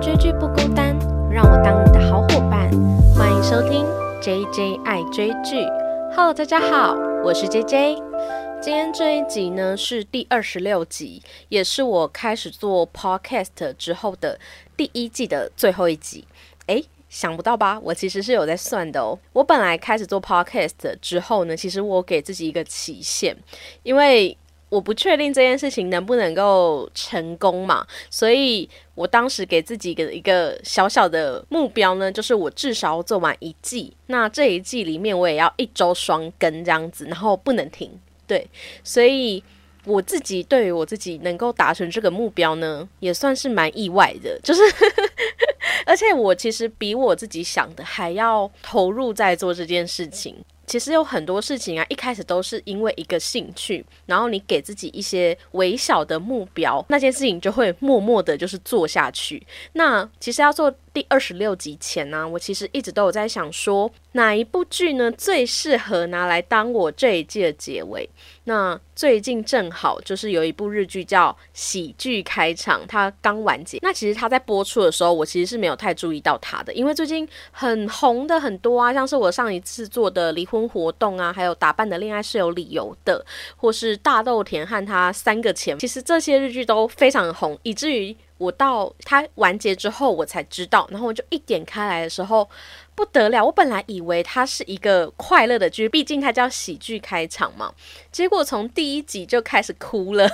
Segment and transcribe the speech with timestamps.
[0.00, 0.98] 追剧不孤单，
[1.30, 2.70] 让我当你的好伙伴。
[3.14, 3.84] 欢迎收听
[4.22, 5.62] JJ 爱追剧。
[6.16, 8.02] Hello，大家好，我是 JJ。
[8.62, 14.40] 今天这一集呢是第二十六集，也是我开始做 Podcast 之后的
[14.74, 16.26] 第一季的最后一集。
[16.68, 17.78] 诶，想不到吧？
[17.80, 19.18] 我其实是有在算的哦。
[19.34, 23.36] 我本来开始做 Podcast 之后呢，其实我给自己一个期限，
[23.82, 24.34] 因为
[24.70, 37.90] 我不确定这件事情能不能够成功嘛，所以我当时给自己的一个小小的目标呢，就是我至少做完一季，那这一季里面我也要一周双更这样子，然后不能停。
[38.26, 38.48] 对，
[38.84, 39.42] 所以
[39.84, 44.62] 我自己对于我自己能够达成这个目标呢，也算是蛮意外的，就是
[45.84, 50.36] 而且我其实比我自己想的还要投入在做这件事情。
[50.70, 59.44] 其实有很多事情啊，一开始都是因为一个兴趣，然后你给自己一些微小的目标，那件事情就会默默的，就是做下去。
[59.72, 68.06] 那其实要做第二十六集前呢，我其实一直都有在想说，哪一部剧呢最适合拿来当我这一季的结尾？
[68.44, 73.78] 那最近正好就是有一部日剧叫《喜剧开场》，它刚完结。
[73.80, 83.24] 那其实它在播出的时候，我其实是没有太注意到它的，因为最近很红的很多啊，像是我上一次做的离婚活动啊，还有打扮的恋爱是有理由的，
[83.56, 92.48] 或是大豆田和他三个前，其实这些日剧都非常红，以至于我到它完结之后我才知道，然后我就一点开来的时候。
[92.92, 93.42] 不得了！
[93.42, 97.72] 我本来以为它是一个快乐的剧，毕竟它叫喜剧开场嘛。
[98.12, 100.28] 结果从第一集就开始哭了。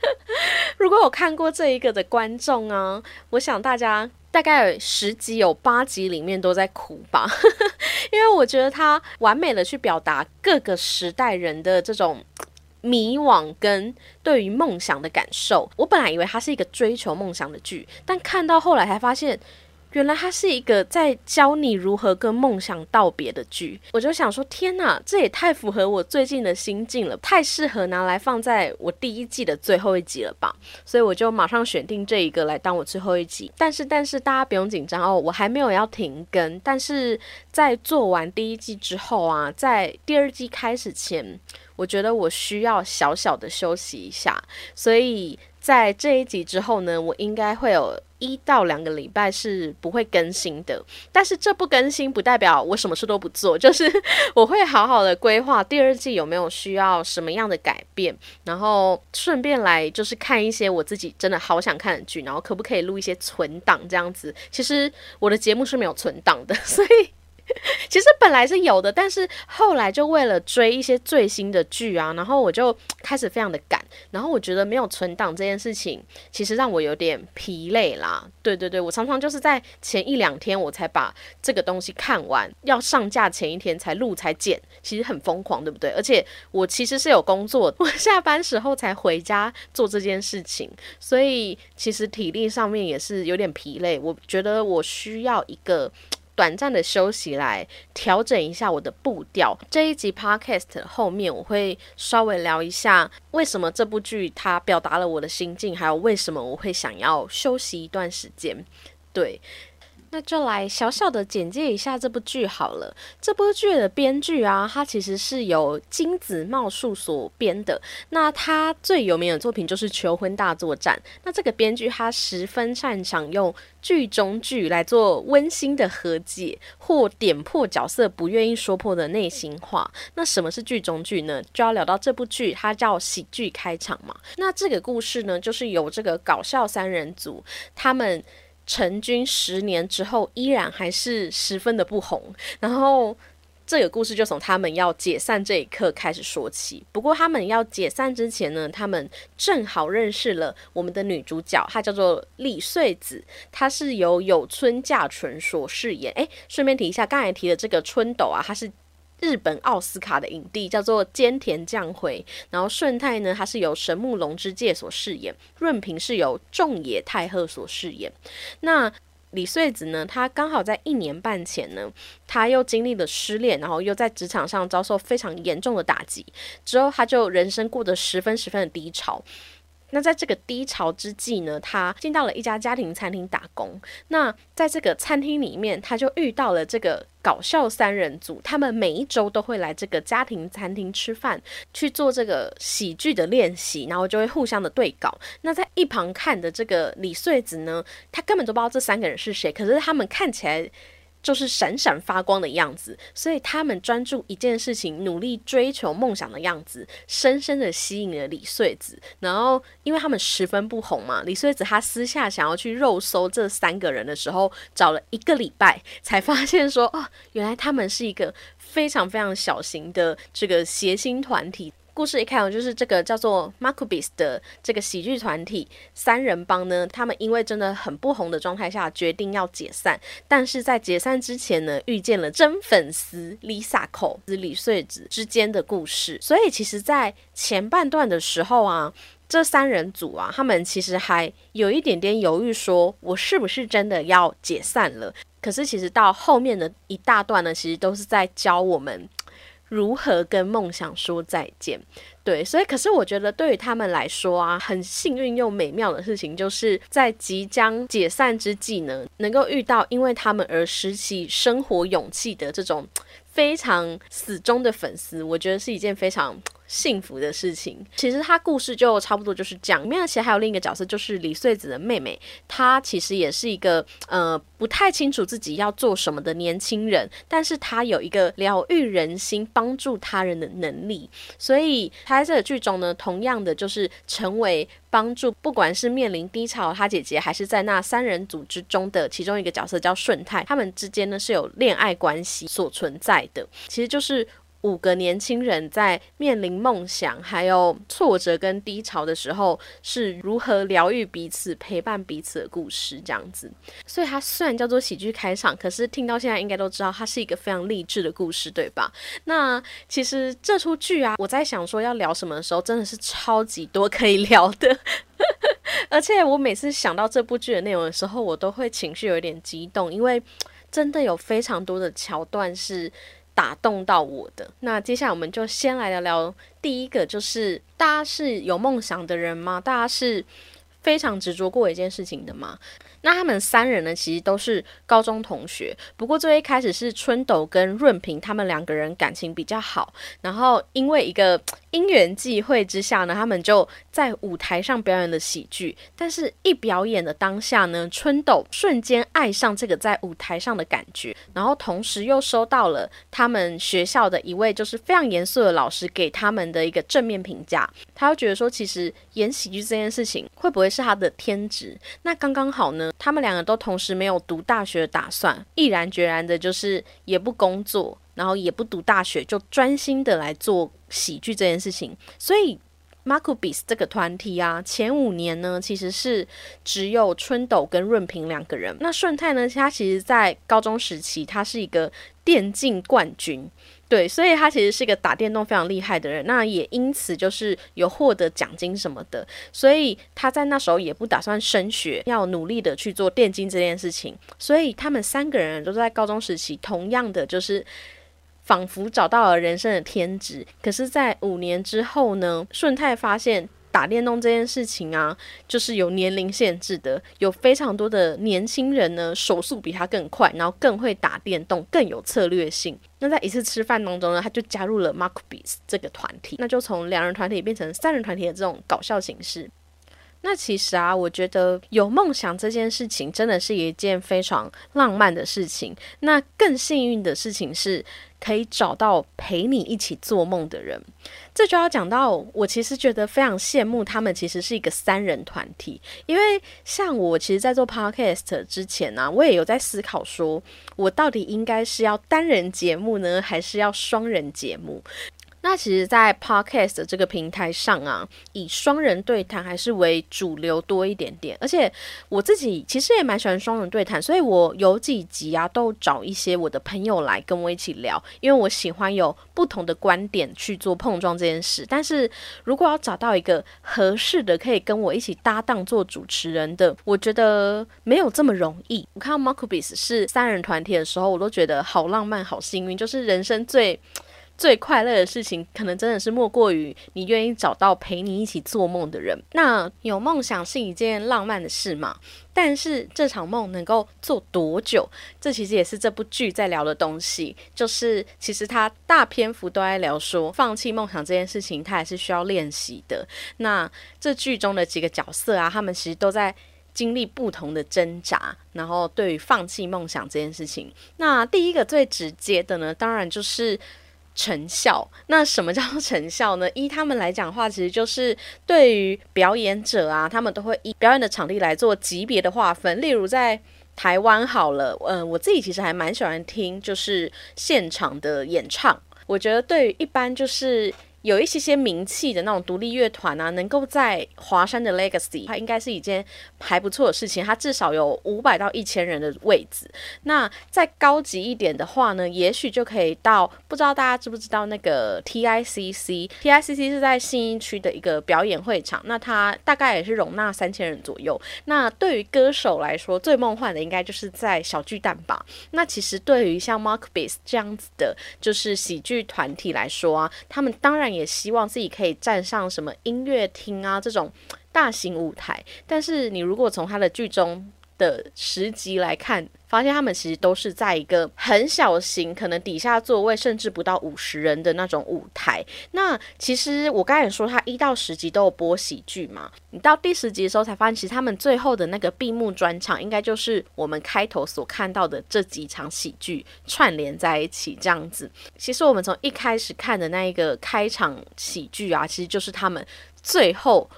[0.78, 7.28] 如果有看过这一个的观众啊，我想大家大概十集有八集里面都在哭吧，
[8.10, 12.24] 因为我觉得它完美的去表达各个时代人的这种
[12.80, 15.70] 迷惘跟对于梦想的感受。
[15.76, 19.38] 我本来以为它是一个追求梦想的剧，但看到后来才发现。
[19.92, 30.54] 原来它是一个在教你如何跟梦想道别的剧，我就想说，天哪，这也太符合我最近的心境了，太适合拿来放在我第一季的最后一集了吧？
[30.84, 33.50] 所以我就马上选定这一个来当我最后一集。
[33.58, 37.18] 但是，但是大家不用紧张哦，我还没有要停更，但是
[37.50, 41.38] 在做完第一季之后啊，在第二季开始前，
[41.74, 44.42] 我觉得我需要小小的休息一下，
[44.74, 45.38] 所以。
[45.60, 50.82] 在这一集之后呢，我应该会有一到两个礼拜是不会更新的。
[51.12, 53.90] 但是这不更新不代表我什么事都不做， 就是
[54.34, 64.34] 我会好好的规划第二季有没有需要什么样的改变，然后顺便来就是看一些我自己真的好想看的剧，然后可不可以录一些存档这样子。
[64.50, 67.10] 其实我的节目是没有存档的， 所以。
[67.88, 78.28] 其实本来是有的，但是后来就为了追一些最新的剧啊，然后我就开始非常的赶，然后我觉得没有存档这件事情，其实让我有点疲累啦。
[78.42, 85.90] 对对对，我常常就是在前一两天我才把这个东西看完，要上架前一天才录才剪，其实很疯狂，对不对？
[85.90, 93.98] 而且我其实是有工作，我下班时候才回家做这件事情，所以其实体力上面也是有点疲累。
[93.98, 95.90] 我觉得我需要一个。
[96.40, 99.54] 短暂的休息来调整一下我的步调。
[99.70, 108.64] 这一集 podcast 后面我会稍微聊一下为什么这部剧它表达了我的心境，还有为什么我会想要休息一段时间。
[109.12, 109.38] 对。
[110.10, 112.94] 那就来小小的简介一下这部剧好了。
[113.20, 117.80] 这部剧的编剧啊，它其实是由金子茂树所编的。
[118.10, 121.00] 那他最有名的作品就是《求婚大作战》。
[121.24, 129.90] 那这个编剧他十分擅长用剧中剧来做温馨的和解，或点破角色不愿意说破的内心话。
[130.14, 131.42] 那什么是剧中剧呢？
[131.54, 134.14] 就要聊到这部剧，它叫喜剧开场嘛。
[134.36, 137.44] 那这个故事呢，就是由这个搞笑三人组
[137.76, 138.22] 他们。
[138.70, 142.22] 成军十年之后，依然还是十分的不红。
[142.60, 143.16] 然后
[143.66, 146.86] 这个故事就从他们要解散这一刻开始说起。
[146.92, 156.12] 不过他们要解散之前呢，他们正好认识了我们的女主角，她叫做李穗子，她是由有村架纯所饰演。
[156.12, 158.70] 诶，顺便提一下，刚才提的这个春斗啊，她是。
[159.20, 168.12] 日本奥斯卡的影帝叫做菅田将晖，然后顺太呢，他是由神木隆之介所饰演，润平是由仲野太贺所饰演。
[168.60, 168.92] 那
[169.32, 171.88] 李穗子呢，她刚好在一年半前呢，
[172.26, 176.26] 她又经历了失恋，然后又在职场上遭受非常严重的打击，
[176.64, 179.22] 之后她就人生过得十分十分的低潮。
[179.90, 183.80] 那在这个低潮之际呢，他进到了一家家庭餐厅打工。
[184.08, 191.40] 那在这个餐厅里面，他就遇到了这个搞笑三人组，他们每一周都会来这个家庭餐厅吃饭，
[191.72, 195.18] 去做这个喜剧的练习，然后就会互相的对稿。
[195.42, 200.70] 那在一旁看的这个李穗子呢，他根本都不知道这三个人是谁，可是他们看起来。
[201.22, 209.00] 就是闪闪发光的样子，所以他们专注一件事情，努力追求梦想的样子，深深的吸引了李穗子。
[209.18, 221.72] 然后，因为他们十分不红嘛，李穗子她私下想要去肉搜这三个人的时候，找了一个礼拜，才发现说，哦，原来他们是一个非常非常小型的这个谐星团体。
[221.92, 230.00] 故事一开头就是这个叫做 Macubis 的这个喜剧团体三人帮呢，他们因为真的很不红的状态下，决定要解散。
[230.26, 236.18] 但是在解散之前呢，遇见了真粉丝 Lisa 口子李穗子之间的故事。
[236.20, 238.92] 所以其实，在前半段的时候啊，
[239.28, 245.12] 这三人组啊，他们其实还有一点点犹豫，说我是不是真的要解散了？
[245.42, 249.08] 可是其实到后面的一大段呢，其实都是在教我们。
[249.70, 251.80] 如何跟梦想说再见？
[252.22, 262.86] 对，所以可是我觉得对于他们来说啊，很幸运又美妙的事情，就是在即将解散之际呢，能够遇到因为他们而拾起生活勇气的这种
[263.24, 266.36] 非常死忠的粉丝，我觉得是一件非常。
[266.70, 269.82] 幸福的事情，其实他故事就差不多就是讲。
[269.82, 294.24] 里面其实还有另一个角色，就是李穗子的妹妹，她其实也是一个呃不太清楚自己要做什么的年轻人，但是她有一个疗愈人心、帮助他人的能力，所以她在这个剧中呢，同样的就是成为帮助，不管是面临低潮她姐姐，还是在那三人组之中的其中一个角色叫顺泰，他们之间呢是有恋爱关系所存在的，其实就是。
[294.62, 303.50] 五个年轻人在面临梦想、还有挫折跟低潮的时候，是如何疗愈彼此、陪伴彼此的故事，这样子。
[303.86, 308.92] 所以它虽然叫做喜剧开场，可是听到现在应该都知道，它是一个非常励志的故事，对吧？
[309.24, 314.78] 那其实这出剧啊，我在想说要聊什么的时候，真的是超级多可以聊的。
[315.88, 320.22] 而且我每次想到这部剧的内容的时候，我都会情绪有点激动，因为
[320.70, 322.92] 真的有非常多的桥段是。
[323.34, 329.60] 打动到我的那，接下来我们就先来聊聊第一个，就是大家是有梦想的人吗？
[329.60, 330.24] 大家是
[330.82, 332.58] 非常执着过一件事情的吗？
[333.02, 335.76] 那他们三人呢，其实都是高中同学。
[335.96, 341.40] 不过最一开始是春斗跟润平他们两个人感情比较好，然后因为一个
[341.70, 345.76] 因缘际会之下呢，他们就在舞台上表演了喜剧。
[345.96, 357.68] 但是，一表演的当下呢，春斗瞬间爱上这个在舞台上的感觉，然后同时又收到了他们学校的一位就是非常严肃的老师给他们的一个正面评价。
[357.94, 361.76] 他又觉得说，其实演喜剧这件事情会不会是他的天职？
[362.02, 362.92] 那刚刚好呢。
[362.98, 371.96] 他们两个都同时没有读大学的打算，毅然决然的，就是也不工作，然后也不读大学，就专心的来做喜剧这件事情。
[372.18, 372.58] 所以
[373.04, 376.28] m a r k u b i s 这个团体啊，前五年呢，其实是
[376.62, 378.76] 只有春斗跟润平两个人。
[378.80, 381.90] 那顺泰呢，他其实在高中时期，他是一个
[382.22, 383.50] 电竞冠军。
[383.90, 394.16] 对，所以他其实是一个打电动非常厉害的人，那也因此就是有获得奖金什么的，所以他在那时候也不打算升学，要努力的去做电竞这件事情。
[394.38, 397.66] 所以他们三个人都在高中时期，同样的就是
[398.44, 400.46] 仿佛找到了人生的天职。
[400.62, 403.48] 可是，在五年之后呢，顺泰发现。
[403.72, 412.78] 打电动这件事情啊，就是有年龄限制的，有非常多的年轻人呢，手速比他更快，然后更会打电动，更有策略性。
[412.98, 419.50] 那在一次吃饭当中呢，他就加入了 Mark Bees 这个团体，那就从两人团体变成三人团体的这种搞笑形式。
[420.22, 425.74] 那其实啊，我觉得有梦想这件事情真的是一件非常浪漫的事情。
[426.00, 427.84] 那更幸运的事情是。
[428.20, 430.80] 可以找到陪你一起做梦的人，
[431.34, 435.80] 这就要讲到我其实觉得非常羡慕他们，其实是一个三人团体。
[436.06, 436.22] 因为
[436.64, 440.42] 像我，其实，在做 podcast 之前呢，我也有在思考，说
[440.76, 444.82] 我到底应该是要单人节目呢，还是要双人节目？
[445.42, 451.36] 那其实，在 Podcast 这个平台上啊，以双人对谈还是为主流多一点点。
[451.40, 451.72] 而且
[452.10, 461.64] 我自己其实也蛮喜欢双人对谈，所以我有几集啊，都找一些我的朋友来跟我一起聊，因为我喜欢有不同的观点去做碰撞这件事。
[461.66, 462.10] 但是
[462.44, 468.86] 如果要找到一个合适的可以跟我一起搭档做主持人的，我觉得没有这么容易。
[468.92, 473.80] 我看到 Markubis 是三人团体的时候，我都觉得好浪漫、好幸运，就是人生最。
[474.40, 479.22] 最快乐的事情，可能真的是莫过于你愿意找到陪你一起做梦的人。
[479.32, 481.94] 那有梦想是一件浪漫的事嘛？
[482.32, 484.88] 但是这场梦能够做多久？
[485.20, 487.36] 这其实也是这部剧在聊的东西。
[487.54, 493.06] 就是其实他大篇幅都在聊说，放弃梦想这件事情，他还是需要练习的。
[493.36, 493.70] 那
[494.00, 496.34] 这剧中的几个角色啊，他们其实都在
[496.72, 503.60] 经历不同的挣扎，然后对于放弃梦想这件事情，那第一个最直接的呢，当然就是。
[504.14, 506.48] 成效，那什么叫成效呢？
[506.54, 512.80] 依他们来讲话，其实就是对于表演者啊，他们都会以表演的场地来做级别的划分。
[512.80, 513.40] 例如在
[513.74, 520.72] 台湾好了，嗯，我自己其实还蛮喜欢听就是现场的演唱，我觉得对于一般就是。
[521.02, 526.04] 有一些些名气的那种独立乐团啊，能够在华山的 Legacy，它应该是一件
[526.38, 527.24] 还不错的事情。
[527.24, 529.66] 它至少有五百到一千人的位置。
[530.02, 541.18] 那再高级一点的话呢，也许就可以到不知道大家知不知道那个 TICC？TICC 是在信义区的一个表演会场，那它大概也是容纳三千人左右。
[541.46, 545.24] 那对于歌手来说，最梦幻的应该就是在小巨蛋吧。
[545.52, 550.89] 那其实对于像 Mark b a s 这样子的，就是喜剧团体来说啊，他们当然。
[550.92, 554.12] 也希望自己可以站上什么音乐厅啊这种
[554.52, 565.44] 大型舞台，但是你如果从他的剧中的时机来看，发现他们其实都是在一个很小型，可能底下座位甚至不到五十人的那种舞台。
[565.72, 578.08] 那其实我刚才也说，他一到十集都有播喜剧嘛，你到第十集的时候才发现，其实他们最后的那个闭幕专场，应该就是我们开头所看到的这几场喜剧串联在一起这样子。
[578.38, 582.64] 其实我们从一开始看的那一个开场喜剧啊，其实就是他们
[583.02, 583.68] 最后。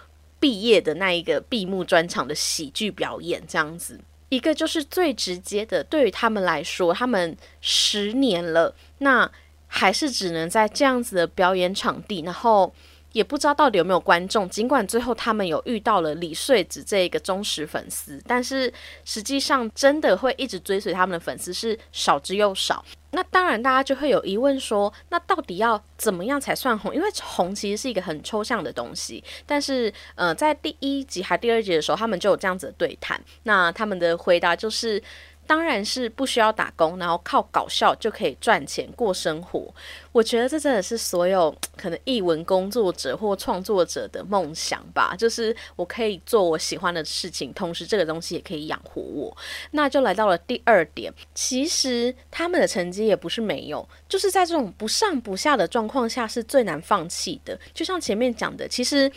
[0.43, 3.97] 毕业的那一个闭幕专场的喜剧表演，这样子，
[4.33, 9.31] 一个就是最直接的，对于他们来说，他们十年了，那
[9.67, 12.75] 还是只能在这样子的表演场地，然后。
[13.13, 14.49] 也不知道到底有没有观众。
[14.49, 18.73] 尽管最后他们有遇到了李穗子这一个忠实粉丝，但是
[19.05, 22.85] 实际上真的会一直追随他们的粉丝是少之又少。
[23.15, 26.95] 那当然，大家就会有疑问说，那到底要怎么样才算红？
[26.95, 29.23] 因为红其实是一个很抽象的东西。
[29.45, 33.21] 但是，呃，在第一集还第二集的时候，他们就有这样子的对谈。
[33.43, 35.03] 那他们的回答就是。
[35.47, 39.73] 当然是不需要打工，然后靠搞笑就可以赚钱过生活。
[40.13, 45.15] 我觉得这真的是所有可能译文工作者或创作者的梦想吧。
[45.17, 49.37] 就是我可以做我喜欢的事情，同时这个东西也可以养活我。
[49.73, 57.59] 那就来到了第二点，其实他们的成绩也不是没有，就是在这种不上不下的状况下是最难放弃的。
[57.75, 59.11] 就像前面讲的，其实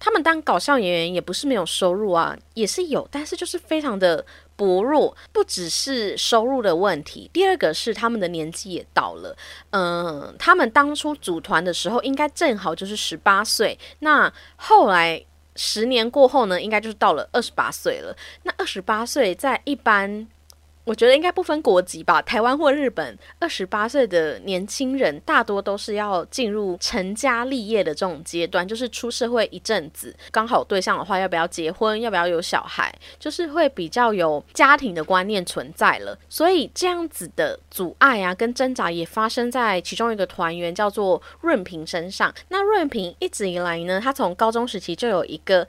[0.00, 4.26] 他们当搞笑演员也不是没有收入啊，也是有，但是就是非常的。
[4.56, 9.34] 薄弱不只是收入的问题，第二个是他们的年纪也到了。
[9.70, 15.24] 嗯，他们当初组团的时候应该正好就是十八岁，那后来
[15.56, 18.14] 十年过后呢，应该就是到了二十八岁了。
[18.42, 20.28] 那二十八岁在一般。
[20.84, 36.18] 我觉得应该不分国籍吧，台湾或日本，二十八岁的年轻人大多都是要进入成家立业的这种阶段，就是出社会一阵子，刚好对象的话，要不要结婚，要不要有小孩，就是会比较有家庭的观念存在了。
[36.28, 42.34] 所以这样子的阻碍啊，跟挣扎也发生在其中一个团员叫做润平身上。
[42.48, 45.68] 那润平一直以来呢，他从高中时期就有一个。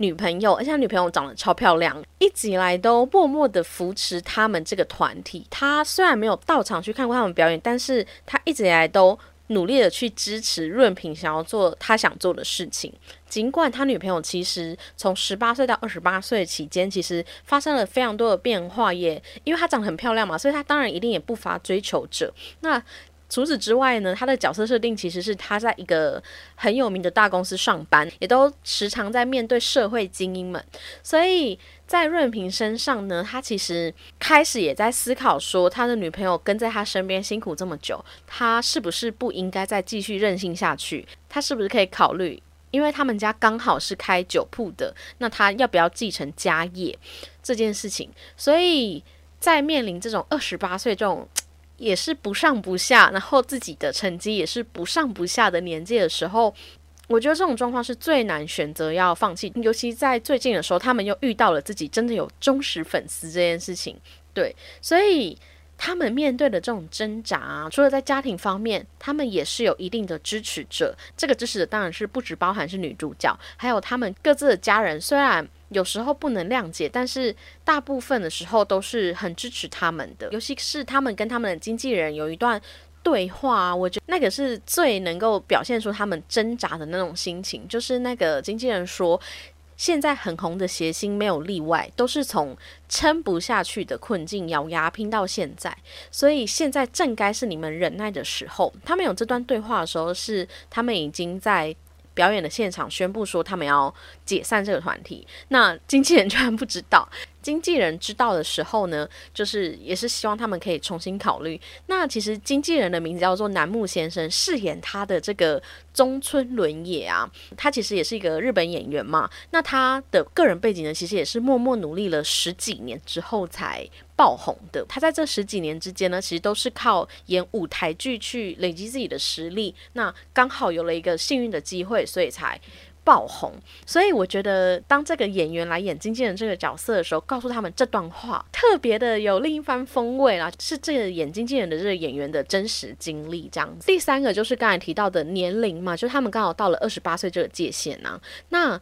[0.00, 5.46] 女朋友，而且他女朋友长得超漂亮，一直以来都默默的扶持他们这个团体。
[5.50, 12.90] 他虽然没有到场去看过他们表演，但是他一直以来都努力的去支持润平想要做他想做的事情。
[13.28, 22.32] 尽管他女朋友其实从十八岁到二十八岁期间，其实发生了非常多的变化，也因为她长得很漂亮嘛，所以她当然一定也不乏追求者。
[22.60, 22.82] 那
[23.30, 26.20] 除此之外呢，他的角色设定其实是他在一个
[26.56, 30.62] 很有名的大公司上班，也都时常在面对社会精英们。
[31.02, 31.56] 所以
[31.86, 41.06] 在润平身上呢，他其实开始也在思考说，他的女朋友跟在他身边辛苦这么久，他是不是不应该再继续任性下去？
[41.28, 46.98] 他是不是可以考虑，因为他们家刚好是开酒铺的，那他要不要继承家业
[47.44, 48.10] 这件事情？
[48.36, 49.04] 所以
[49.38, 51.28] 在面临这种二十八岁这种。
[51.80, 56.54] 也是不上不下，然后自己的成绩也是不上不下的年纪的时候，
[57.08, 59.50] 我觉得这种状况是最难选择要放弃。
[59.56, 63.96] 尤其在最近的时候，他们又遇到了自己真的有忠实粉丝这件事情，
[64.34, 65.36] 对，所以
[65.78, 70.94] 他们面对的这种挣扎，除了在家庭方面，他们也是有一定的支持者。
[71.16, 75.48] 这个支持者当然是不止包含是女主角，还有他们各自的家人，虽然。
[75.70, 77.34] 有时候不能谅解，但是
[77.64, 80.28] 大部分的时候都是很支持他们的。
[80.30, 82.60] 尤其是他们跟他们的经纪人有一段
[83.02, 87.66] 对话，我觉得那个是最能够表现出他们挣扎的那种心情。
[87.68, 89.20] 就是那个经纪人说，
[89.76, 92.56] 现在很红的谐星没有例外，都是从
[92.88, 95.74] 撑不下去的困境咬牙拼到现在，
[96.10, 98.72] 所以现在正该是你们忍耐的时候。
[98.84, 101.74] 他们有这段对话的时候，是他们已经在。
[102.12, 103.94] 表演的现场宣布说他们要
[104.30, 107.08] 解散这个团体，那经纪人居然不知道。
[107.42, 111.58] 经纪人知道的时候呢，就是也是希望他们可以重新考虑。
[111.86, 115.60] 那其实经纪人的名字叫做楠木先生，饰演他的这个
[115.94, 119.28] 中村伦也啊，他其实也是一个日本演员嘛。
[119.52, 123.88] 那他的个人背景呢，其实也是默默努力了十几年之后才。
[124.16, 129.74] 爆红的，他在这十几年之间呢，其实都是靠演舞台剧去累积自己的实力。
[129.94, 132.60] 那刚好有了一个幸运的机会，所以才
[133.04, 133.52] 爆红。
[133.86, 140.50] 所以我觉得，当这个演员来演经纪人这个角色的时候，告诉他们这段话，特别的有另一番风味啦。
[140.58, 143.86] 是这个演经纪人的这个演员的真实经历这样子。
[143.86, 148.20] 第三个就是刚才提到的年龄嘛，就是他们刚好到了二十八岁这个界限呢。
[148.50, 148.80] 那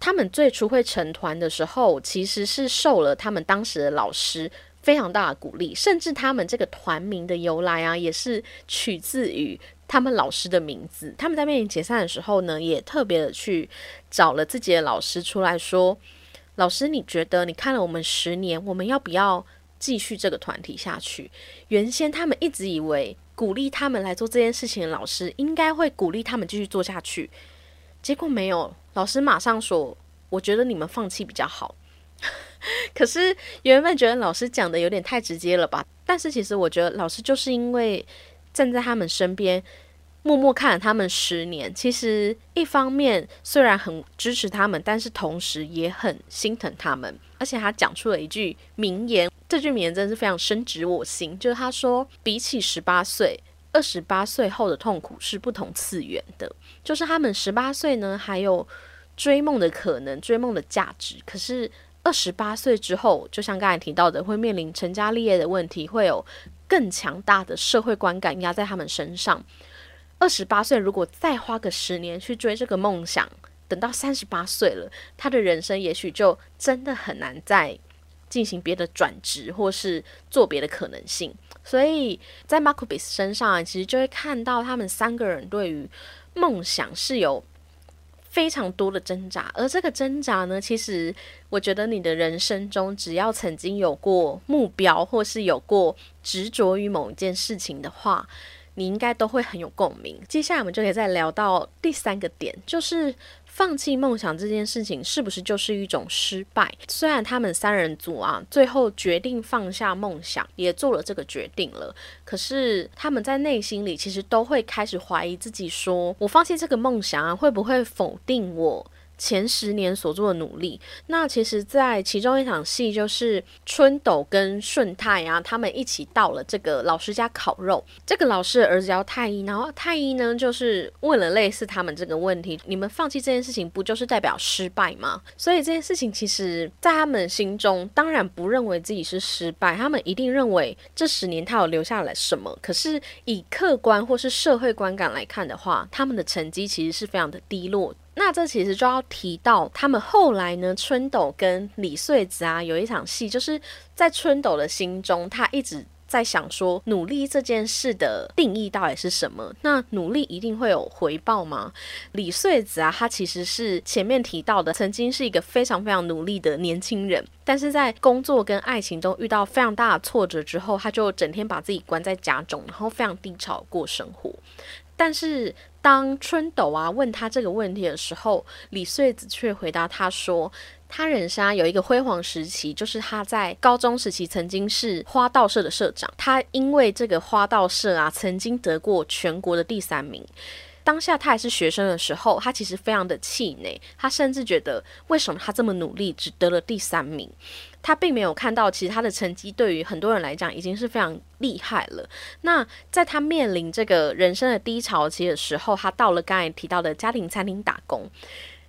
[0.00, 4.50] 他们最初会成团的时候，其实是受了他们当时的老师
[4.82, 9.60] 非常大的鼓励，甚至他们这个团名的由来啊，也是取自于
[9.92, 11.14] 他们老师的名字。
[11.18, 13.68] 他们在面临解散的时候呢，也特别的去
[14.10, 15.98] 找了自己的老师出来说
[16.56, 19.44] ：“老师，你觉得你看了我们十年，我们要不要
[19.78, 21.30] 继续这个团体下去？”
[21.68, 27.28] 原先他们一直以为鼓励他们来做这件事情的老师，应该会鼓励他们继续做下去。
[28.00, 29.94] 结果没有，老师马上说
[30.30, 31.74] ：“我觉得你们放弃比较好。
[32.96, 35.84] ”可是原本觉得老师讲的有点太直接了吧？
[36.06, 38.04] 但是其实我觉得老师就是因为
[38.52, 39.62] 站在他们身边，
[40.22, 41.74] 默默看了他们十年。
[41.74, 47.18] 其实一方面虽然很支持他们，但是同时也很心疼他们。
[47.38, 51.38] 而且他讲出了一句名言，这句名言真的是非常深植我心。
[51.38, 53.38] 就是他说：“比起十八岁。”
[53.74, 56.54] 二十八岁后的痛苦是不同次元的，
[56.84, 58.68] 就是他们十八岁呢还有
[59.16, 61.16] 追梦的可能，追梦的价值。
[61.24, 61.70] 可是
[62.02, 66.22] 二十八岁之后，就像刚才提到的，会面临成家立业的问题，会有
[66.72, 69.44] 更强大的社会观感压在他们身上。
[70.18, 73.28] 二十八岁如果再花个十年去追这个梦想，
[73.68, 77.78] 等到三十八岁了，他的人生也许就真的很难再
[78.30, 81.34] 进行别的转职，或是做别的可能性。
[81.62, 85.86] 所以在 Marcus 身上，其实就会看到他们三个人对于
[86.32, 87.44] 梦想是有
[88.32, 91.14] 非常多的挣扎，而这个挣扎呢，其实
[91.50, 98.26] 我觉得你的人生中，只要曾经有过目标，或是有过执着于某一件事情的话，
[98.76, 100.18] 你应该都会很有共鸣。
[100.26, 103.14] 接下来我们就可以再聊到第三个点，就是。
[103.54, 106.72] 放弃梦想这件事情是不是就是一种失败？
[106.88, 118.90] 虽然他们三人组啊，最后决定放下梦想，也做了这个决定了，可是他们在内心里其实都会开始怀疑自己：说我放弃这个梦想啊，会不会否定我？
[119.18, 127.84] 前十年所做的努力，那其实，在其中一场戏，就是春斗跟顺泰啊，他们一起到了这个老师家烤肉。
[128.04, 135.22] 这个老师的儿子叫太一，然后太一呢，就是问了类似他们这个问题：你们放弃这件事情，不就是代表失败吗？
[135.36, 142.58] 所以这件事情，其实在他们心中，当然不认为自己是失败，他们一定认为这十年他有留下来什么。
[142.60, 147.94] 可是以客观或是社会观感来看的话，他们的成绩其实是非常的低落。
[148.14, 153.60] 那这其实就要提到他们后来呢，春斗跟李穗子啊，有一场戏，就是
[153.94, 159.50] 在春斗的心中，他一直在想说，努力这件事的定义到底是什么？
[159.62, 161.72] 那努力一定会有回报吗？
[162.12, 174.30] 李穗子啊，他其实是前面提到的，曾经是一个非常非常努力的年轻人，但是在工作跟爱情中遇到非常大的挫折之后，他就整天把自己关在家中，然后非常低潮过生活。
[175.04, 180.52] 但是当春斗啊问他这个问题的时候，李穗子却回答他说
[180.88, 186.08] ：“他人生有一个辉煌时期，就是他在高中时期曾经是花道社的社长。
[186.16, 190.24] 他因为这个花道社啊，曾经得过全国的第三名。
[190.84, 197.28] 当下他还是学生的时候，他其实非常的气馁，他甚至觉得为什么他这么努力，只得了第三名。”
[197.82, 202.08] 他并没有看到，其实他的成绩对于很多人来讲已经是非常厉害了。
[202.42, 208.08] 那在他面临这个人生的低潮期的时候，他到了刚才提到的家庭餐厅打工。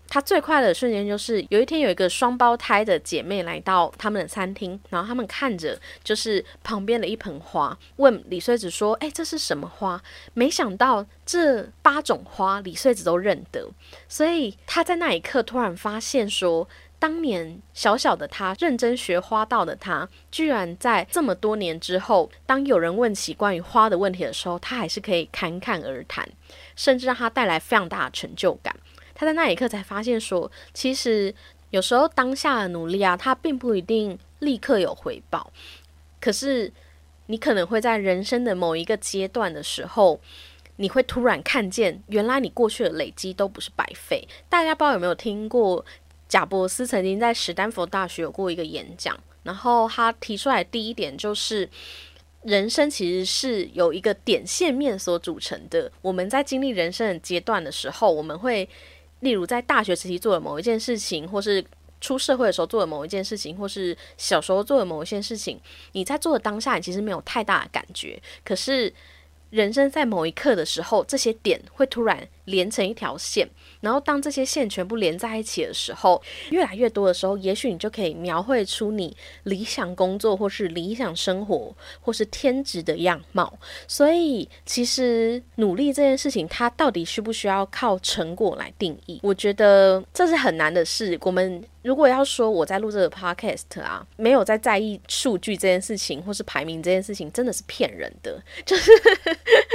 [0.09, 9.99] 他最快的瞬间就是有一天有一个双胞胎的姐妹来到他们的餐厅，然后他们看着就是旁边的一盆花，问李穗子说：“哎，这是什么花？”
[10.35, 13.67] 没想到这八种花李穗子都认得，
[14.07, 16.67] 所以他在那一刻突然发现说。
[17.03, 26.25] 当年小小的他，认真学花道的他，居然在这么多年之后，当有人问起关于花的问题的时候，他还是可以侃侃而谈，
[26.77, 28.73] 甚至让他带来非常大的成就感。
[29.13, 31.35] 他在那一刻才发现说，其实
[31.71, 35.51] 有时候当下的努力啊，他并不一定立刻有回报，
[36.21, 36.71] 可是
[37.25, 40.21] 你可能会在人生的某一个阶段的时候。
[40.77, 44.27] 你会突然看见，原来你过去的累积都不是白费。
[44.49, 45.85] 大家不知道有没有听过，
[46.33, 51.69] 贾伯斯曾经在史丹佛大学有过一个演讲，然后他提出来第一点就是，
[52.41, 55.91] 人生其实是有一个点线面所组成的。
[56.01, 58.67] 我们在经历人生的阶段的时候，我们会，
[59.19, 61.63] 例如在大学时期做的某一件事情，或是
[62.01, 68.91] 出社会的时候做的某一件事情，或是小时候做的某一件事情，你在做的当下，你其实没有太大的感觉，可是。
[69.49, 73.49] 人生在某一刻的时候，这些点会突然连成一条线，
[73.81, 83.57] 然后当这些线全部连在一起的时候，越来越多的时候，也许你就可以描绘出你理想工作，或是理想生活，或是天职的样貌。
[83.87, 89.19] 所以，其实努力这件事情，它到底需不需要靠成果来定义？
[89.23, 91.17] 我觉得这是很难的事。
[91.21, 91.63] 我们。
[91.83, 98.41] 如果要说我在录这个 podcast 啊，没有在在意数据这件事情，或是排名这件事情，真的是骗人的。
[98.65, 98.89] 就是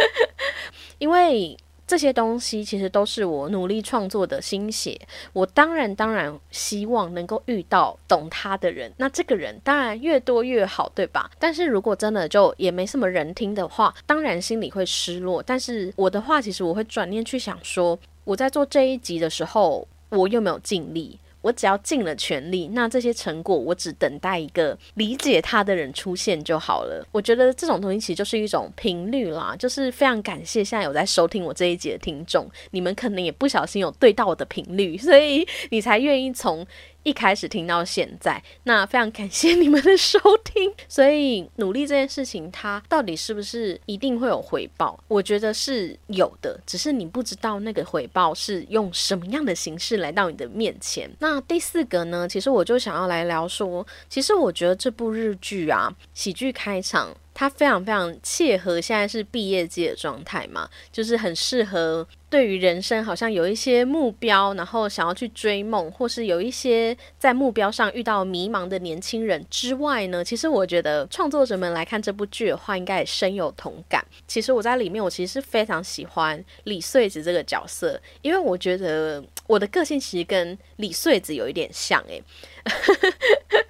[0.96, 1.54] 因为
[1.88, 5.00] 这些东西其实都是我努力创作的心血。
[5.32, 11.30] 我当然当然希望能够遇到懂他的人，那这个人当然越多越好，对吧？
[11.38, 15.42] 但是如果真的就也没什么人听的话，当然心里会失落。
[15.42, 21.18] 但是我的话，其实我会转念去想说，我在做这一集的时候，我有没有尽力？
[21.40, 27.06] 我只要尽了全力，那这些成果我只等待一个理解他的人出现就好了。
[27.12, 36.66] 我觉得这种东西其实就是一种频率啦，就是非常感谢现在有在收听我这一节的听众，你们可能也不小心有对到我的频率，所以你才愿意从。
[37.08, 40.70] 一开始听到现在，那非常感谢你们的收听。
[40.86, 45.02] 所以努力这件事情，它到底是不是一定会有回报？
[45.08, 51.10] 我觉得是有的，只是你不知道那个回报是用什么样的形式来到你的面前。
[51.18, 52.28] 那第四个呢？
[52.28, 57.16] 其实我就想要来聊说，其实我觉得这部日剧啊，喜剧开场。
[57.34, 74.04] 它非常非常切合现在是毕业季的状态嘛，就是很适合对于人生好像有一些目标，然后想要去追梦，或是有一些在目标上遇到迷茫的年轻人之外呢，其实我觉得创作者们来看这部剧的话，应该也深有同感。
[74.26, 82.22] 其实我在里面，我其实是非常喜欢李穗子这个角色，因为我觉得我的个性其实跟李穗子有一点像诶。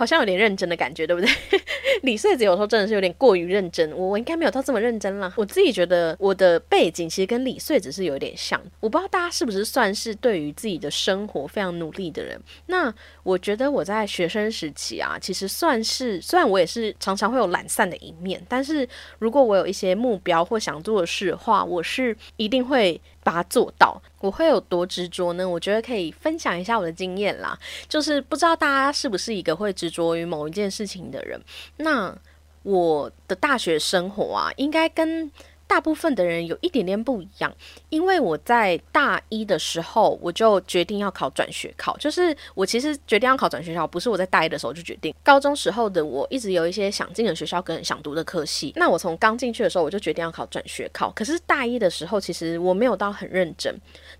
[0.00, 1.30] 好像有点认真的感觉，对不对？
[2.00, 5.30] 李穗子有时候真的是有点过于认真，我我应该没有到这么认真啦。
[5.36, 12.40] 我自己觉得我的背景其实跟李穗子是有点像，我不知道大家是不是算是对于自己的生活非常努力的人。
[12.68, 12.90] 那
[13.22, 22.98] 我觉得我在学生时期啊，其实算是，虽然我也是常常会有懒散的一面，但是如果我有一些目标或想做的事的话，我是一定会。
[23.22, 25.48] 把它做到，我会有多执着呢？
[25.48, 27.58] 我觉得可以分享一下我的经验啦。
[27.88, 31.40] 就是不知道大家是不是一个会执着于某一件事情的人。
[31.76, 32.16] 那
[32.62, 35.30] 我的大学生活啊，应该跟。
[35.70, 37.54] 大部分的人有一点点不一样，
[37.90, 45.14] 因为我在大一的时候我就决定要考转学考，就是我其实决定要考转学校，不是我在大一的时候就决定。
[45.22, 51.08] 高中时候的我一直有一些想进的学校跟想读的科系，那我从刚进去的时候我就决定要考转学考。
[51.12, 53.72] 可是大一的时候其实我没有到很认真，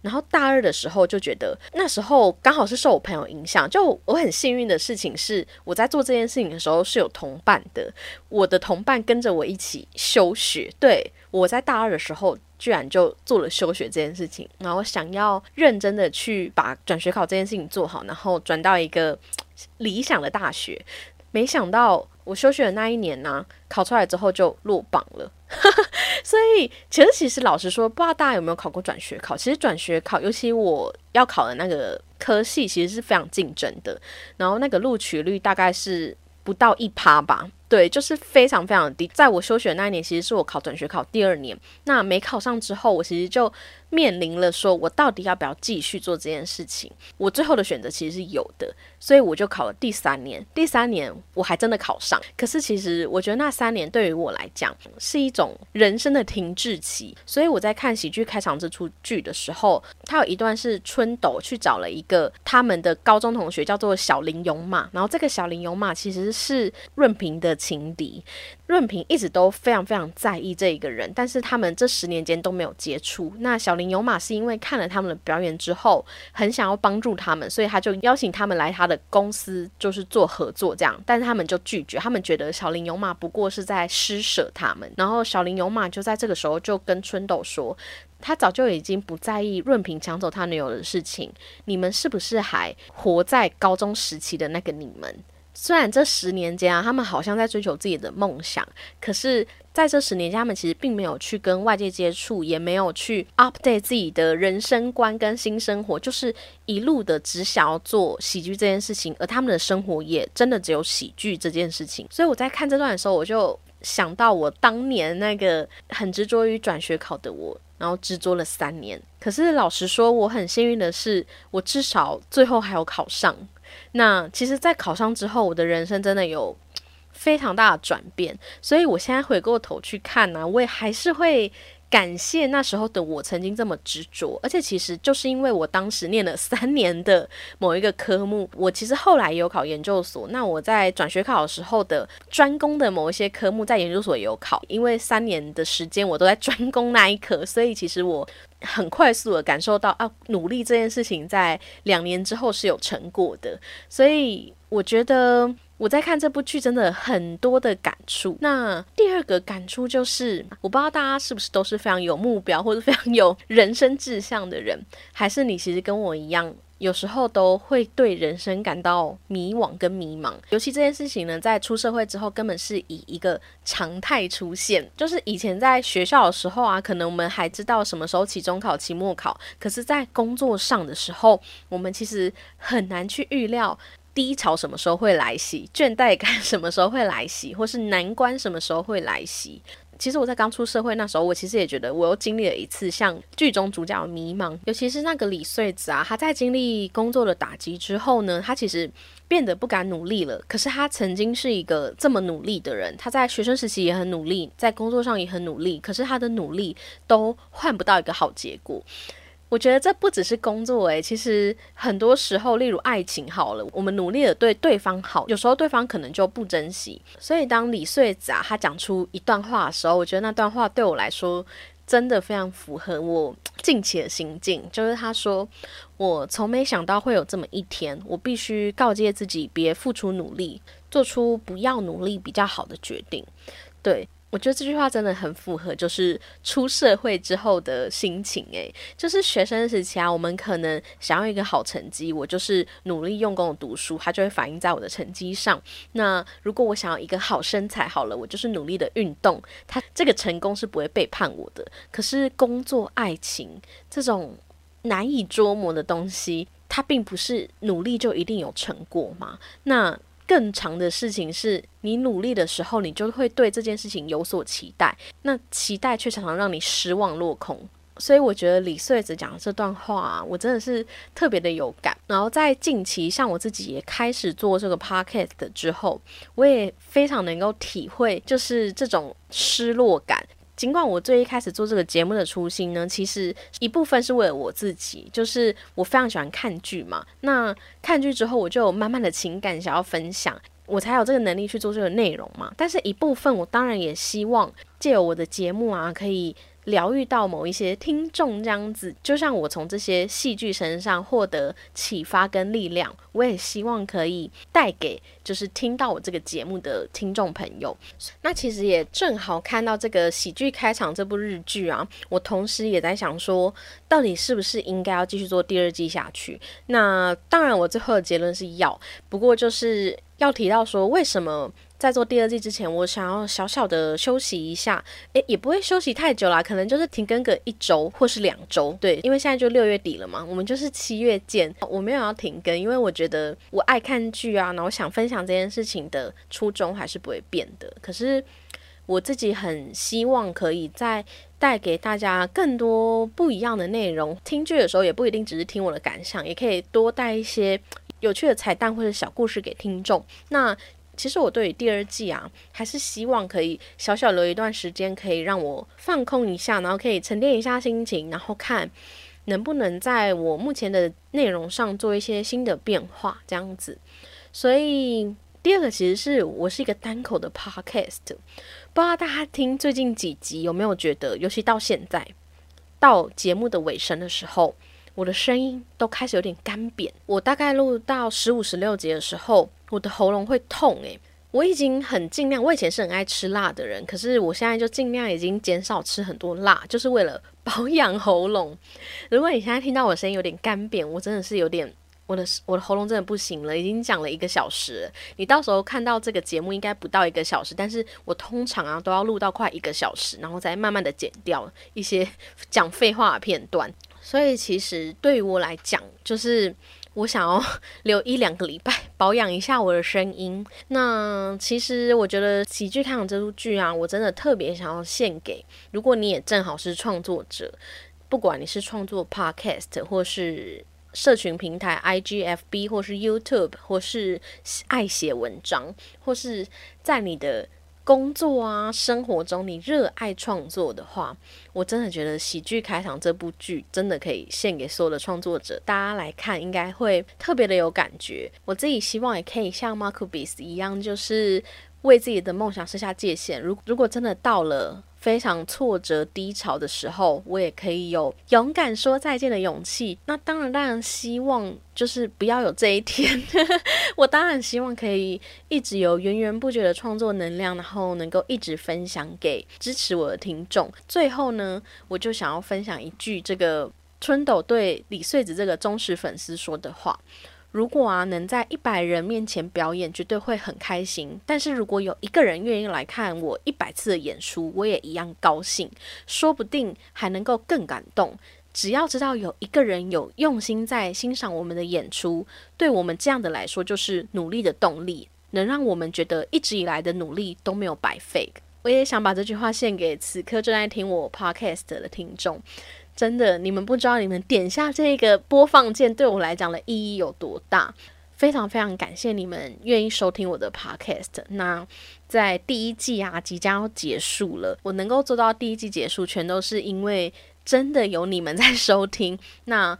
[0.02, 7.92] 然后大二的时候就觉得那时候刚好是受我朋友影响，就我很幸运的事情是我在做这件事情的时候是有同伴的，
[8.30, 11.12] 我的同伴跟着我一起休学，对。
[11.30, 19.16] 我在大二的时候，居然就做了休学这件事情，然后想要认真的去把转学考这件事情做好，然后转到一个
[19.76, 20.84] 理想的大学。
[21.30, 25.30] 没想到我休学的那一年呢，考出来之后就落榜了。
[26.24, 29.36] 所以，其实其实老实说，不知道大家有没有考过转学考？
[29.36, 34.00] 其实转学考，尤其我要考的那个科系，其实是非常竞争的，
[34.36, 37.48] 然后那个录取率大概是不到一趴吧。
[37.70, 39.10] 对，就是非常非常低。
[39.14, 41.58] 在我休学那一年，其实是我考转学考第二年。
[41.84, 43.50] 那没考上之后，我其实就。
[43.92, 46.88] 面临了说，我到底要不要继续做这件事情？
[47.16, 50.46] 我最后的选择其实是有的，所以我就考了第三年。
[50.54, 57.16] 第三年我还真的考上，可是其实我觉得那三年对于我来讲是一种人生的停滞期。
[57.26, 64.88] 所以我在看喜剧开场这出剧的时候，他有一段是春斗去找了一个他们的高中同学，叫做小林勇马。
[64.92, 68.24] 然后这个小林勇马其实是润平的情敌。
[68.66, 73.32] 润平一直都非常非常在意这一个人，但是他们这十年间都没有接触。
[73.40, 80.98] 那小林有马是因为看了他们的表演之后，很想要帮助他们，所以他就邀请他们来他的公司，就是做合作这样。
[81.04, 84.90] 但是他们就拒绝，他们觉得小林有马不过是在施舍他们。
[84.96, 87.76] 然后小林有马就在这个时候就跟春豆说，
[88.20, 91.32] 他早就已经不在意润平抢走他女友的事情。
[91.64, 95.12] 你们是不是还活在高中时期的那个你们？
[95.52, 98.66] 虽然这十年间啊，他们好像在追求自己的梦想，
[99.00, 106.34] 可是在这十年间，他们其实并没有去跟外界接触，也没有去 update 自己的人生观跟新生活，就是
[106.66, 112.06] 一路的只想要做喜剧这件事情，而他们的生活也真的只有喜剧这件事情。
[112.10, 119.00] 所以我在看这段的时候，我就想到我当年那个很执着于转学考的我，然后执着了三年。
[119.20, 123.36] 可是老实说，我很幸运的是，我至少最后还有考上。
[123.92, 126.56] 那其实，在考上之后，我的人生真的有
[127.12, 128.38] 非常大的转变。
[128.62, 131.50] 所以我现在回过头去看呢，我也还是会
[131.90, 134.38] 感谢那时候的我曾经这么执着。
[134.42, 140.28] 而且，其实就是因为我当时念了三年的某一个科目，我其实后来也有考研究所。
[140.28, 144.62] 那我在转学考的时候的专攻的某一些科目，在研究所也有考。
[144.68, 148.26] 因为三年的时间我都在专攻那一科，所以其实我。
[148.62, 158.38] 很快速的感受到啊，努力这件事情在两年之后是有成果的，所以我觉得我在看这部剧真的很多的感触。
[158.40, 164.80] 那第二个感触就是，我不知道大家是不是都是非常有目标或者非常有人生志向的人，
[165.12, 166.54] 还是你其实跟我一样。
[166.78, 174.90] 有时候都会对人生感到迷惘跟迷茫，尤其这件事情呢，在出社会之后，根本是以一个常态出现。
[174.96, 183.78] 就是以前在学校的时候啊，可能我们还知道什么时候期中考、期末考，可是，在工作上的时候，我们其实很难去预料
[184.14, 189.62] 低潮什么时候会来袭，倦怠感什么时候会来袭，或是难关什么时候会来袭。
[189.98, 198.90] 其实我在刚出社会那时候，我其实也觉得我又经历了一次像剧中主角迷茫，尤其是那个李穗子啊，他在经历工作的打击之后呢，他其实
[199.28, 200.42] 变得不敢努力了。
[200.48, 206.74] 可是他曾经是一个这么努力的人，他在学生时期也很努力，在工作上也很努力，可是他的努力
[207.06, 208.82] 都换不到一个好结果。
[209.50, 217.02] 我觉得这不只是工作诶，其实很多时候，例如爱情好了，我们努力的对对方好，有时候对方可能就不珍惜。
[217.18, 221.44] 所以当李穗子啊，他讲出一段话的时候，我觉得那段话对我来说
[221.84, 224.62] 真的非常符合我近期的心境。
[224.70, 225.46] 就是他说
[225.98, 233.26] ：“我从没想到会有这么一天，我必须告诫自己，别付出努力，做出不要努力比较好的决定。”
[233.82, 234.08] 对。
[234.30, 238.46] 我觉得这句话真的很符合，就是出社会之后的心情。
[238.52, 245.60] 诶，就是学生时期啊，我们可能想要一个好成绩，我就是努力用功读书，它就会反映在我的成绩上。
[245.92, 251.66] 那如果我想要一个好身材，好了，我就是努力的运动，它这个成功是不会背叛我的。
[251.90, 254.38] 可是工作、爱情这种
[254.82, 259.38] 难以捉摸的东西，它并不是努力就一定有成果嘛？
[259.64, 259.98] 那。
[260.30, 267.58] 更长的事情是你努力的时候，你就会对这件事情有所期待，那期待却常常让你失望落空。
[267.98, 271.94] 所以我觉得李穗子讲的这段话，我真的是特别的有感。
[272.06, 276.00] 然后在近期，像我自己也开始做这个 podcast 之后，
[276.36, 280.24] 我也非常能够体会，就是这种失落感。
[280.60, 287.02] 尽管我最一开始做这个节目的初心呢，其实一部分是为了我自己，就是我非常喜欢看剧嘛。
[287.22, 292.52] 那看剧之后，我就有慢慢的情感想要分享，我才有这个能力去做这个内容嘛。
[292.58, 296.36] 但是一部分，我当然也希望借由我的节目啊，可以。
[296.64, 307.76] 疗愈到某一些听众这样子，就像我从这些戏剧身上获得启发跟力量，我也希望可以带给就是听到我这个节目的听众朋友。
[308.22, 313.52] 那其实也正好看到这个喜剧开场这部日剧啊，我同时也在想说，
[313.88, 316.40] 到底是不是应该要继续做第二季下去？
[316.66, 321.50] 那当然，我最后的结论是要，不过就是要提到说为什么。
[321.80, 331.52] 在做第二季之前，我想要小小的休息一下，诶，也不会休息太久啦，可能就是停更个一周或是两周，对，因为现在就六月底了嘛，我们就是七月见。
[331.70, 337.72] 我没有要停更，因为我觉得我爱看剧啊，然后想分享这件事情的初衷还是不会变的。
[337.80, 338.22] 可是
[338.84, 341.02] 我自己很希望可以再
[341.38, 344.14] 带给大家更多不一样的内容。
[344.22, 347.58] 听剧的时候也不一定只是听我的感想，也可以多带一些
[348.00, 350.04] 有趣的彩蛋或者小故事给听众。
[350.28, 350.54] 那
[351.00, 358.70] 其实我对于第二季啊，还是希望可以小小留一段时间，可以让我放空一下，然后可以沉淀一下心情，然后看
[359.24, 363.78] 能不能在我目前的内容上做一些新的变化，这样子。
[364.30, 367.96] 所以第二个其实是我是一个单口的 podcast，
[368.74, 372.06] 不知道大家听最近几集有没有觉得，尤其到现在
[372.78, 374.54] 到节目的尾声的时候，
[374.94, 376.92] 我的声音都开始有点干扁。
[377.06, 381.00] 我大概录到十五、十六集的时候，我的喉咙会痛诶。
[381.30, 388.58] 我已经很尽量，我以前是很爱吃辣的人，可是我现在就尽量已经减少吃很多辣，就是为了保养喉咙。
[389.08, 391.72] 如果你现在听到我声音有点干扁，我真的是有点。
[392.06, 394.90] 我的我的喉咙真的不行了，已经讲了一个小时。
[395.14, 402.04] 你到时候看到这个节目应该不到一个小时，但是我通常啊都要录到快一个小时，然后再慢慢的剪掉一些
[402.50, 403.72] 讲废话的片段。
[404.02, 406.52] 所以其实对于我来讲，就是
[406.94, 407.42] 我想要
[407.84, 410.44] 留一两个礼拜保养一下我的声音。
[410.68, 417.52] 那其实我觉得《喜剧开场》这部剧啊，我真的特别想要献给，如果你也正好是创作者，
[418.08, 420.64] 不管你是创作 Podcast 或是。
[420.92, 424.20] 社群平台，IGFB 或是 YouTube，或是
[424.66, 426.44] 爱写文章，或是
[426.82, 427.48] 在你的
[427.90, 431.16] 工作啊生活中，你热爱创作的话，
[431.52, 438.30] 我真的觉得《喜剧开场》这部剧真的可以献给所有的创作者，大家来看应该会特别的有感觉。
[438.44, 441.42] 我自己希望也可以像 Mark b i s 一样，就是
[441.82, 443.42] 为自己的梦想设下界限。
[443.42, 444.84] 如如果真的到了。
[445.00, 449.98] 非常挫折低潮的时候，我也可以有勇敢说再见的勇气。
[450.06, 453.20] 那当然，当然希望就是不要有这一天。
[453.96, 460.70] 我当然希望可以一直有源源不绝的创作能量，然后能够一直分享给支持我的听众。
[460.86, 466.98] 最后呢，我就想要分享一句这个春斗对李穗子这个忠实粉丝说的话。
[467.52, 471.20] 如果啊能在一百人面前表演，绝对会很开心。
[471.26, 475.70] 但是如果有一个人愿意来看我一百次的演出，我也一样高兴，
[476.06, 478.16] 说不定还能够更感动。
[478.52, 488.32] 只要知道有一个人有用心在欣赏我们的演出，对我们这样的来说就是努力的动力，能让我们觉得一直以来的努力都没有白费。
[488.62, 492.38] 我也想把这句话献给此刻正在听我 podcast 的听众。
[492.96, 497.74] 真的，你们不知道，你们点下这个播放键对我来讲的意义有多大。
[498.14, 501.24] 非常非常感谢你们愿意收听我的 podcast。
[501.28, 501.66] 那
[502.06, 507.10] 在第一季啊，即将要结束了，我能够做到第一季结束，全都是因为
[507.46, 509.18] 真的有你们在收听。
[509.46, 509.78] 那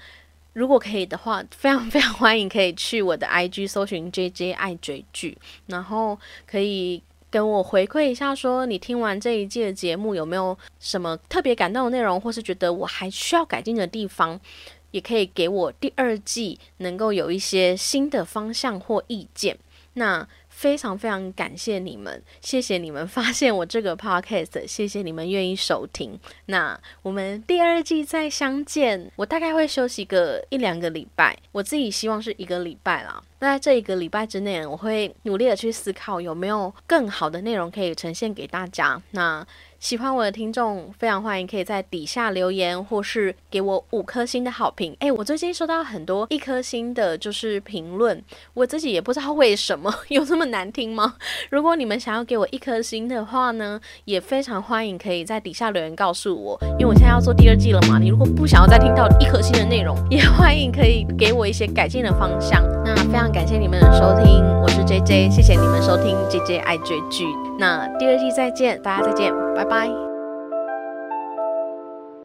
[0.54, 7.02] 如果可以的话，非常非常欢迎可以去我的 IG 搜寻 JJ 爱追剧，然后可以。
[7.30, 14.40] 跟我回馈一下，说你听完这一季的节目有没有什么特别感动的内容，或是觉得我还需要改进的地方，
[14.90, 19.58] 也可以给我第二季能够有一些新的方向或意见。
[19.94, 20.28] 那。
[20.52, 26.18] 非常非常感谢你们，谢谢你们发现我这个 podcast，谢谢你们愿意收听。
[26.46, 33.22] 那我们第二季再相见，我大概会休息个一两个礼拜，我自己希望是一个礼拜啦。
[33.40, 39.02] 那在这一个礼拜之内，我会努力的去思考有没有更好的内容可以呈现给大家。
[39.10, 39.46] 那。
[39.80, 44.94] 喜欢我的听众，非常欢迎可以在底下留言，或是给我五颗星的好评。
[45.00, 48.22] 哎，我最近收到很多一颗星的，就是评论，
[48.52, 51.14] 我自己也不知道为什么 有这么难听吗？
[51.48, 57.98] 如果你们想要给我一颗星的话呢，也非常欢迎可以在底下留言告诉我，因为我现在要做第二季了嘛。
[57.98, 62.62] 你如果不想要再听到一颗星的内容，也欢迎可以给我一些改进的方向。
[62.84, 67.24] 那非常感谢你们的收听，我是 J J，谢谢你们收听 J J 爱追剧。
[67.58, 70.09] 那第二季再见，大家再见，拜拜。